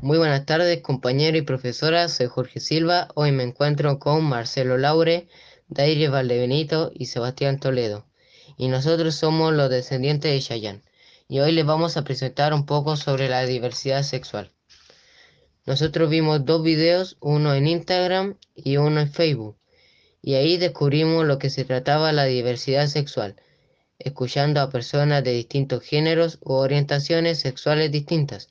Muy 0.00 0.18
buenas 0.18 0.46
tardes, 0.46 0.80
compañero 0.82 1.38
y 1.38 1.42
profesora. 1.42 2.08
Soy 2.08 2.26
Jorge 2.26 2.60
Silva. 2.60 3.08
Hoy 3.14 3.32
me 3.32 3.42
encuentro 3.42 3.98
con 3.98 4.24
Marcelo 4.24 4.76
Laure, 4.76 5.28
Daire 5.68 6.08
Valdebenito 6.08 6.92
y 6.94 7.06
Sebastián 7.06 7.58
Toledo. 7.58 8.06
Y 8.56 8.68
nosotros 8.68 9.14
somos 9.14 9.54
los 9.54 9.70
descendientes 9.70 10.30
de 10.30 10.40
Chayán. 10.40 10.82
Y 11.26 11.40
hoy 11.40 11.52
les 11.52 11.64
vamos 11.64 11.96
a 11.96 12.04
presentar 12.04 12.52
un 12.52 12.66
poco 12.66 12.96
sobre 12.96 13.28
la 13.28 13.44
diversidad 13.44 14.02
sexual. 14.02 14.52
Nosotros 15.66 16.08
vimos 16.10 16.44
dos 16.44 16.62
videos, 16.62 17.16
uno 17.20 17.54
en 17.54 17.66
Instagram 17.66 18.36
y 18.54 18.76
uno 18.76 19.00
en 19.00 19.10
Facebook. 19.10 19.56
Y 20.22 20.34
ahí 20.34 20.58
descubrimos 20.58 21.26
lo 21.26 21.38
que 21.38 21.50
se 21.50 21.64
trataba 21.64 22.12
la 22.12 22.24
diversidad 22.24 22.86
sexual, 22.86 23.36
escuchando 23.98 24.60
a 24.60 24.70
personas 24.70 25.24
de 25.24 25.32
distintos 25.32 25.82
géneros 25.82 26.38
u 26.42 26.52
orientaciones 26.54 27.40
sexuales 27.40 27.90
distintas. 27.90 28.50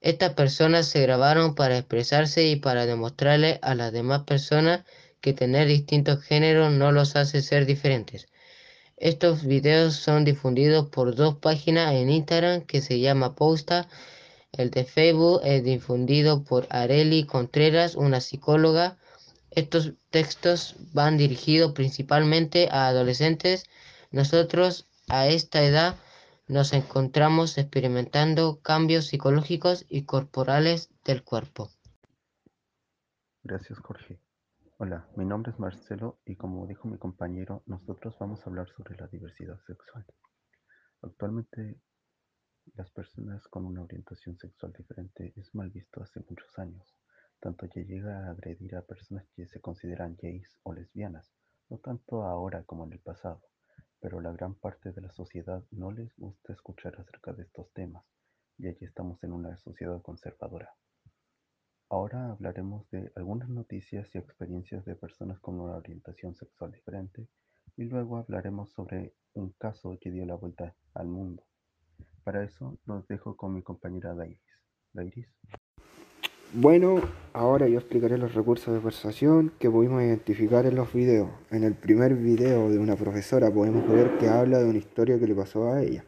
Estas 0.00 0.34
personas 0.34 0.86
se 0.86 1.00
grabaron 1.00 1.54
para 1.54 1.78
expresarse 1.78 2.46
y 2.48 2.56
para 2.56 2.86
demostrarle 2.86 3.58
a 3.62 3.74
las 3.74 3.92
demás 3.92 4.24
personas 4.24 4.84
que 5.20 5.32
tener 5.32 5.66
distintos 5.68 6.22
géneros 6.22 6.72
no 6.72 6.92
los 6.92 7.16
hace 7.16 7.40
ser 7.40 7.64
diferentes. 7.64 8.26
Estos 8.96 9.44
videos 9.44 9.96
son 9.96 10.24
difundidos 10.24 10.88
por 10.90 11.14
dos 11.14 11.36
páginas 11.36 11.94
en 11.94 12.10
Instagram 12.10 12.66
que 12.66 12.80
se 12.80 13.00
llama 13.00 13.34
Posta. 13.34 13.88
El 14.52 14.70
de 14.70 14.84
Facebook 14.84 15.40
es 15.42 15.64
difundido 15.64 16.44
por 16.44 16.66
Areli 16.70 17.24
Contreras, 17.24 17.96
una 17.96 18.20
psicóloga. 18.20 18.98
Estos 19.50 19.92
textos 20.10 20.76
van 20.92 21.16
dirigidos 21.16 21.72
principalmente 21.72 22.68
a 22.70 22.88
adolescentes. 22.88 23.64
Nosotros 24.14 24.88
a 25.08 25.26
esta 25.26 25.64
edad 25.64 25.96
nos 26.46 26.72
encontramos 26.72 27.58
experimentando 27.58 28.60
cambios 28.62 29.06
psicológicos 29.06 29.86
y 29.88 30.04
corporales 30.04 30.88
del 31.04 31.24
cuerpo. 31.24 31.72
Gracias, 33.42 33.80
Jorge. 33.80 34.20
Hola, 34.78 35.08
mi 35.16 35.24
nombre 35.24 35.50
es 35.50 35.58
Marcelo 35.58 36.20
y 36.24 36.36
como 36.36 36.64
dijo 36.68 36.86
mi 36.86 36.96
compañero, 36.96 37.64
nosotros 37.66 38.16
vamos 38.20 38.38
a 38.38 38.50
hablar 38.50 38.68
sobre 38.76 38.96
la 38.96 39.08
diversidad 39.08 39.58
sexual. 39.66 40.06
Actualmente, 41.02 41.80
las 42.76 42.92
personas 42.92 43.42
con 43.48 43.64
una 43.64 43.82
orientación 43.82 44.38
sexual 44.38 44.72
diferente 44.78 45.32
es 45.34 45.52
mal 45.56 45.70
visto 45.70 46.00
hace 46.00 46.20
muchos 46.20 46.56
años, 46.60 46.86
tanto 47.40 47.68
que 47.68 47.84
llega 47.84 48.28
a 48.28 48.30
agredir 48.30 48.76
a 48.76 48.82
personas 48.82 49.26
que 49.34 49.48
se 49.48 49.60
consideran 49.60 50.16
gays 50.22 50.56
o 50.62 50.72
lesbianas, 50.72 51.32
no 51.68 51.78
tanto 51.78 52.22
ahora 52.22 52.62
como 52.62 52.84
en 52.86 52.92
el 52.92 53.00
pasado 53.00 53.42
pero 54.04 54.20
la 54.20 54.32
gran 54.32 54.54
parte 54.54 54.92
de 54.92 55.00
la 55.00 55.10
sociedad 55.12 55.64
no 55.70 55.90
les 55.90 56.14
gusta 56.18 56.52
escuchar 56.52 56.94
acerca 57.00 57.32
de 57.32 57.44
estos 57.44 57.72
temas, 57.72 58.04
ya 58.58 58.74
que 58.74 58.84
estamos 58.84 59.24
en 59.24 59.32
una 59.32 59.56
sociedad 59.56 60.02
conservadora. 60.02 60.74
Ahora 61.88 62.32
hablaremos 62.32 62.86
de 62.90 63.10
algunas 63.16 63.48
noticias 63.48 64.14
y 64.14 64.18
experiencias 64.18 64.84
de 64.84 64.94
personas 64.94 65.40
con 65.40 65.58
una 65.58 65.76
orientación 65.76 66.34
sexual 66.34 66.70
diferente 66.70 67.28
y 67.78 67.84
luego 67.84 68.18
hablaremos 68.18 68.72
sobre 68.72 69.14
un 69.32 69.52
caso 69.52 69.96
que 69.98 70.10
dio 70.10 70.26
la 70.26 70.34
vuelta 70.34 70.76
al 70.92 71.08
mundo. 71.08 71.42
Para 72.24 72.44
eso 72.44 72.78
los 72.84 73.08
dejo 73.08 73.38
con 73.38 73.54
mi 73.54 73.62
compañera 73.62 74.14
Dairis. 74.14 74.60
Dairis. 74.92 75.34
Bueno, 76.52 77.00
ahora 77.32 77.66
yo 77.68 77.78
explicaré 77.78 78.18
los 78.18 78.34
recursos 78.34 78.72
de 78.72 78.80
persuasión 78.80 79.52
que 79.58 79.70
pudimos 79.70 80.02
identificar 80.02 80.66
en 80.66 80.76
los 80.76 80.92
videos. 80.92 81.28
En 81.50 81.64
el 81.64 81.74
primer 81.74 82.14
video 82.14 82.70
de 82.70 82.78
una 82.78 82.94
profesora 82.96 83.50
podemos 83.50 83.88
ver 83.88 84.18
que 84.18 84.28
habla 84.28 84.58
de 84.58 84.68
una 84.68 84.78
historia 84.78 85.18
que 85.18 85.26
le 85.26 85.34
pasó 85.34 85.72
a 85.72 85.82
ella. 85.82 86.04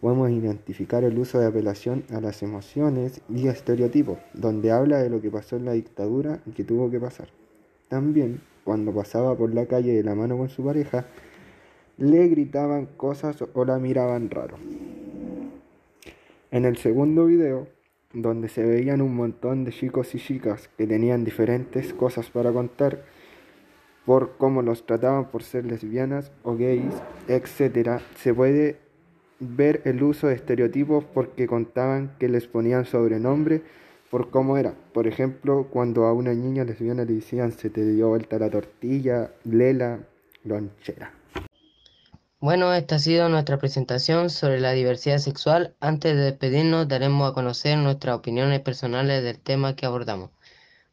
Podemos 0.00 0.30
identificar 0.30 1.02
el 1.02 1.18
uso 1.18 1.40
de 1.40 1.46
apelación 1.46 2.04
a 2.12 2.20
las 2.20 2.42
emociones 2.42 3.20
y 3.28 3.48
estereotipos, 3.48 4.18
donde 4.32 4.70
habla 4.70 4.98
de 4.98 5.10
lo 5.10 5.20
que 5.20 5.30
pasó 5.30 5.56
en 5.56 5.64
la 5.64 5.72
dictadura 5.72 6.40
y 6.46 6.50
que 6.50 6.62
tuvo 6.62 6.90
que 6.90 7.00
pasar. 7.00 7.28
También, 7.88 8.40
cuando 8.64 8.92
pasaba 8.92 9.36
por 9.36 9.54
la 9.54 9.66
calle 9.66 9.92
de 9.94 10.02
la 10.02 10.14
mano 10.14 10.36
con 10.36 10.50
su 10.50 10.64
pareja, 10.64 11.06
le 11.96 12.28
gritaban 12.28 12.86
cosas 12.96 13.42
o 13.54 13.64
la 13.64 13.78
miraban 13.78 14.30
raro. 14.30 14.56
En 16.50 16.64
el 16.64 16.76
segundo 16.76 17.26
video 17.26 17.73
donde 18.14 18.48
se 18.48 18.64
veían 18.64 19.02
un 19.02 19.14
montón 19.14 19.64
de 19.64 19.72
chicos 19.72 20.14
y 20.14 20.18
chicas 20.18 20.70
que 20.78 20.86
tenían 20.86 21.24
diferentes 21.24 21.92
cosas 21.92 22.30
para 22.30 22.52
contar 22.52 23.02
por 24.06 24.36
cómo 24.36 24.62
los 24.62 24.86
trataban 24.86 25.30
por 25.30 25.42
ser 25.42 25.66
lesbianas 25.66 26.30
o 26.42 26.56
gays, 26.56 26.94
etc. 27.28 28.00
Se 28.16 28.32
puede 28.32 28.78
ver 29.40 29.82
el 29.84 30.02
uso 30.02 30.28
de 30.28 30.34
estereotipos 30.34 31.04
porque 31.04 31.46
contaban 31.46 32.12
que 32.18 32.28
les 32.28 32.46
ponían 32.46 32.84
sobrenombre 32.84 33.62
por 34.10 34.30
cómo 34.30 34.56
era. 34.56 34.74
Por 34.92 35.06
ejemplo, 35.06 35.66
cuando 35.70 36.04
a 36.04 36.12
una 36.12 36.32
niña 36.34 36.64
lesbiana 36.64 37.04
le 37.04 37.14
decían 37.14 37.52
se 37.52 37.70
te 37.70 37.84
dio 37.84 38.08
vuelta 38.08 38.38
la 38.38 38.50
tortilla, 38.50 39.32
lela, 39.44 40.00
lonchera. 40.44 41.12
Bueno, 42.44 42.74
esta 42.74 42.96
ha 42.96 42.98
sido 42.98 43.30
nuestra 43.30 43.56
presentación 43.56 44.28
sobre 44.28 44.60
la 44.60 44.72
diversidad 44.72 45.16
sexual. 45.16 45.74
Antes 45.80 46.14
de 46.14 46.24
despedirnos, 46.24 46.86
daremos 46.86 47.30
a 47.30 47.32
conocer 47.32 47.78
nuestras 47.78 48.16
opiniones 48.16 48.60
personales 48.60 49.24
del 49.24 49.40
tema 49.40 49.76
que 49.76 49.86
abordamos. 49.86 50.30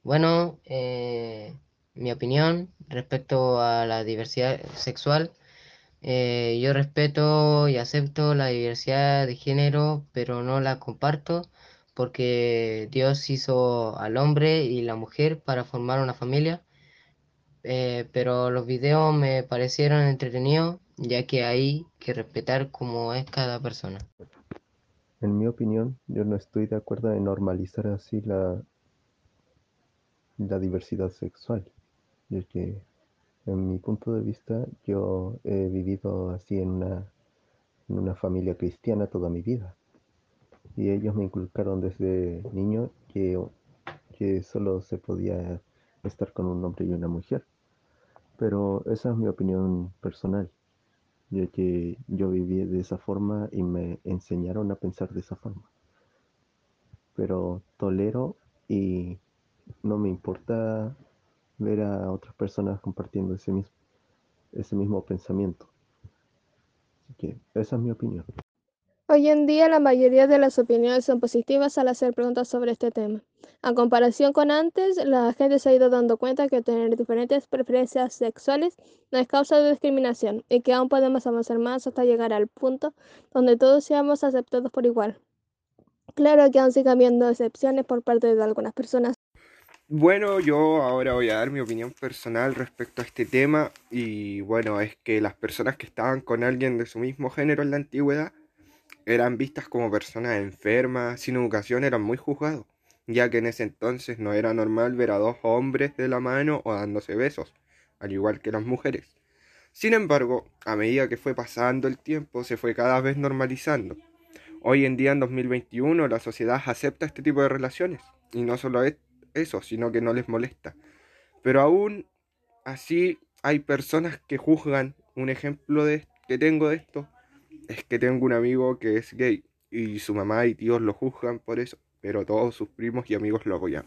Bueno, 0.02 0.60
eh, 0.64 1.54
mi 1.94 2.10
opinión 2.14 2.70
respecto 2.88 3.60
a 3.60 3.86
la 3.86 4.06
diversidad 4.06 4.62
sexual. 4.76 5.32
Eh, 6.02 6.58
yo 6.64 6.72
respeto 6.72 7.68
y 7.68 7.76
acepto 7.78 8.34
la 8.34 8.48
diversidad 8.48 9.28
de 9.28 9.36
género, 9.36 10.06
pero 10.14 10.44
no 10.44 10.62
la 10.62 10.80
comparto 10.80 11.50
porque 11.94 12.88
Dios 12.92 13.30
hizo 13.30 14.00
al 14.00 14.16
hombre 14.16 14.64
y 14.64 14.84
la 14.84 14.96
mujer 14.96 15.42
para 15.42 15.66
formar 15.66 16.00
una 16.02 16.14
familia. 16.14 16.62
Eh, 17.64 18.08
pero 18.14 18.52
los 18.52 18.66
videos 18.66 19.14
me 19.14 19.44
parecieron 19.44 20.02
entretenidos 20.04 20.80
ya 21.02 21.26
que 21.26 21.44
hay 21.44 21.86
que 22.00 22.14
respetar 22.14 22.70
cómo 22.70 23.14
es 23.14 23.26
cada 23.26 23.60
persona. 23.60 23.98
En 25.20 25.38
mi 25.38 25.48
opinión, 25.48 25.98
yo 26.08 26.24
no 26.26 26.36
estoy 26.36 26.68
de 26.68 26.76
acuerdo 26.76 27.12
en 27.12 27.24
normalizar 27.24 27.88
así 27.88 28.22
la, 28.22 28.62
la 30.38 30.60
diversidad 30.60 31.10
sexual, 31.10 31.66
ya 32.30 32.44
que 32.44 32.82
en 33.48 33.70
mi 33.70 33.80
punto 33.80 34.14
de 34.14 34.22
vista 34.22 34.66
yo 34.86 35.38
he 35.44 35.68
vivido 35.70 36.32
así 36.32 36.58
en 36.60 36.70
una, 36.70 37.12
en 37.90 38.00
una 38.00 38.16
familia 38.16 38.56
cristiana 38.56 39.08
toda 39.08 39.30
mi 39.30 39.42
vida 39.42 39.76
y 40.78 40.90
ellos 40.90 41.16
me 41.16 41.24
inculcaron 41.24 41.82
desde 41.82 42.44
niño 42.54 42.92
que, 43.12 43.40
que 44.18 44.44
solo 44.44 44.82
se 44.82 44.98
podía 44.98 45.60
estar 46.04 46.32
con 46.32 46.46
un 46.46 46.64
hombre 46.64 46.86
y 46.86 46.94
una 46.94 47.08
mujer. 47.08 47.44
Pero 48.38 48.84
esa 48.86 49.12
es 49.12 49.18
mi 49.18 49.28
opinión 49.28 49.92
personal 50.02 50.50
ya 51.32 51.48
que 51.48 51.98
yo 52.08 52.30
viví 52.30 52.66
de 52.66 52.80
esa 52.82 52.98
forma 52.98 53.50
y 53.52 53.64
me 53.64 54.00
enseñaron 54.04 54.72
a 54.72 54.76
pensar 54.76 55.10
de 55.10 55.22
esa 55.22 55.36
forma. 55.36 55.64
Pero 57.16 57.62
tolero 57.78 58.36
y 58.68 59.18
no 59.82 59.98
me 59.98 60.10
importa 60.10 60.96
ver 61.58 61.82
a 61.82 62.12
otras 62.12 62.36
personas 62.36 62.80
compartiendo 62.82 63.34
ese 63.34 63.52
mismo, 63.52 63.72
ese 64.52 64.76
mismo 64.76 65.04
pensamiento. 65.06 65.68
Así 67.04 67.14
que 67.16 67.38
esa 67.54 67.76
es 67.78 67.82
mi 67.82 67.92
opinión. 67.92 68.26
Hoy 69.14 69.28
en 69.28 69.46
día 69.46 69.68
la 69.68 69.82
mayoría 69.82 70.26
de 70.26 70.38
las 70.38 70.58
opiniones 70.58 71.04
son 71.04 71.20
positivas 71.20 71.78
al 71.78 71.90
hacer 71.90 72.14
preguntas 72.14 72.48
sobre 72.48 72.72
este 72.72 72.92
tema. 72.92 73.22
A 73.62 73.74
comparación 73.74 74.32
con 74.32 74.52
antes, 74.52 74.96
la 75.04 75.34
gente 75.34 75.60
se 75.60 75.68
ha 75.68 75.74
ido 75.74 75.90
dando 75.90 76.16
cuenta 76.16 76.48
que 76.48 76.62
tener 76.62 76.96
diferentes 76.96 77.46
preferencias 77.46 78.14
sexuales 78.14 78.78
no 79.12 79.20
es 79.20 79.28
causa 79.28 79.60
de 79.60 79.72
discriminación 79.72 80.46
y 80.48 80.62
que 80.62 80.72
aún 80.72 80.88
podemos 80.88 81.28
avanzar 81.28 81.60
más 81.60 81.86
hasta 81.88 82.06
llegar 82.06 82.32
al 82.32 82.48
punto 82.48 82.94
donde 83.34 83.58
todos 83.58 83.84
seamos 83.84 84.24
aceptados 84.24 84.72
por 84.72 84.86
igual. 84.86 85.20
Claro 86.16 86.50
que 86.50 86.60
aún 86.60 86.72
sigue 86.72 86.90
habiendo 86.90 87.30
excepciones 87.30 87.84
por 87.84 88.04
parte 88.04 88.34
de 88.34 88.42
algunas 88.42 88.72
personas. 88.72 89.18
Bueno, 89.90 90.40
yo 90.40 90.82
ahora 90.84 91.16
voy 91.16 91.30
a 91.32 91.36
dar 91.36 91.52
mi 91.52 91.60
opinión 91.60 91.92
personal 91.92 92.56
respecto 92.56 93.02
a 93.02 93.06
este 93.06 93.26
tema 93.26 93.74
y 93.90 94.40
bueno, 94.40 94.80
es 94.80 94.96
que 95.04 95.20
las 95.20 95.34
personas 95.34 95.76
que 95.76 95.86
estaban 95.86 96.22
con 96.22 96.46
alguien 96.46 96.78
de 96.78 96.86
su 96.86 96.98
mismo 96.98 97.30
género 97.30 97.62
en 97.62 97.72
la 97.72 97.76
antigüedad 97.76 98.32
eran 99.06 99.38
vistas 99.38 99.68
como 99.68 99.92
personas 99.92 100.38
enfermas, 100.38 101.22
sin 101.22 101.36
educación, 101.36 101.84
eran 101.84 102.02
muy 102.02 102.18
juzgados, 102.18 102.66
ya 103.08 103.30
que 103.30 103.40
en 103.40 103.48
ese 103.48 103.64
entonces 103.64 104.20
no 104.20 104.34
era 104.34 104.54
normal 104.54 104.96
ver 104.96 105.12
a 105.12 105.18
dos 105.18 105.38
hombres 105.42 105.96
de 105.98 106.08
la 106.08 106.20
mano 106.20 106.62
o 106.64 106.74
dándose 106.74 107.16
besos, 107.16 107.54
al 108.00 108.12
igual 108.12 108.40
que 108.40 108.52
las 108.52 108.64
mujeres. 108.64 109.22
Sin 109.72 109.94
embargo, 109.94 110.46
a 110.66 110.76
medida 110.76 111.08
que 111.08 111.18
fue 111.18 111.34
pasando 111.34 111.88
el 111.88 111.98
tiempo, 111.98 112.44
se 112.44 112.58
fue 112.58 112.76
cada 112.76 113.00
vez 113.02 113.18
normalizando. 113.18 113.96
Hoy 114.62 114.86
en 114.86 114.98
día, 114.98 115.14
en 115.14 115.20
2021, 115.20 116.08
la 116.08 116.20
sociedad 116.20 116.62
acepta 116.66 117.06
este 117.06 117.24
tipo 117.24 117.42
de 117.42 117.50
relaciones, 117.50 118.02
y 118.32 118.44
no 118.44 118.58
solo 118.58 118.84
eso, 119.34 119.62
sino 119.62 119.92
que 119.92 120.02
no 120.02 120.14
les 120.14 120.28
molesta. 120.28 120.76
Pero 121.42 121.62
aún 121.62 122.06
así 122.66 123.18
hay 123.44 123.60
personas 123.60 124.20
que 124.28 124.38
juzgan, 124.38 124.96
un 125.16 125.30
ejemplo 125.30 125.86
de, 125.86 126.08
que 126.28 126.38
tengo 126.38 126.70
de 126.70 126.76
esto, 126.78 127.08
es 127.68 127.84
que 127.84 128.00
tengo 128.00 128.26
un 128.26 128.34
amigo 128.34 128.80
que 128.80 128.98
es 128.98 129.14
gay 129.14 129.44
y 129.70 130.00
su 130.00 130.14
mamá 130.14 130.46
y 130.46 130.56
tíos 130.56 130.82
lo 130.82 130.94
juzgan 130.94 131.40
por 131.40 131.60
eso, 131.60 131.78
pero 132.02 132.26
todos 132.26 132.56
sus 132.56 132.70
primos 132.70 133.10
y 133.10 133.16
amigos 133.16 133.46
lo 133.46 133.56
apoyan. 133.56 133.86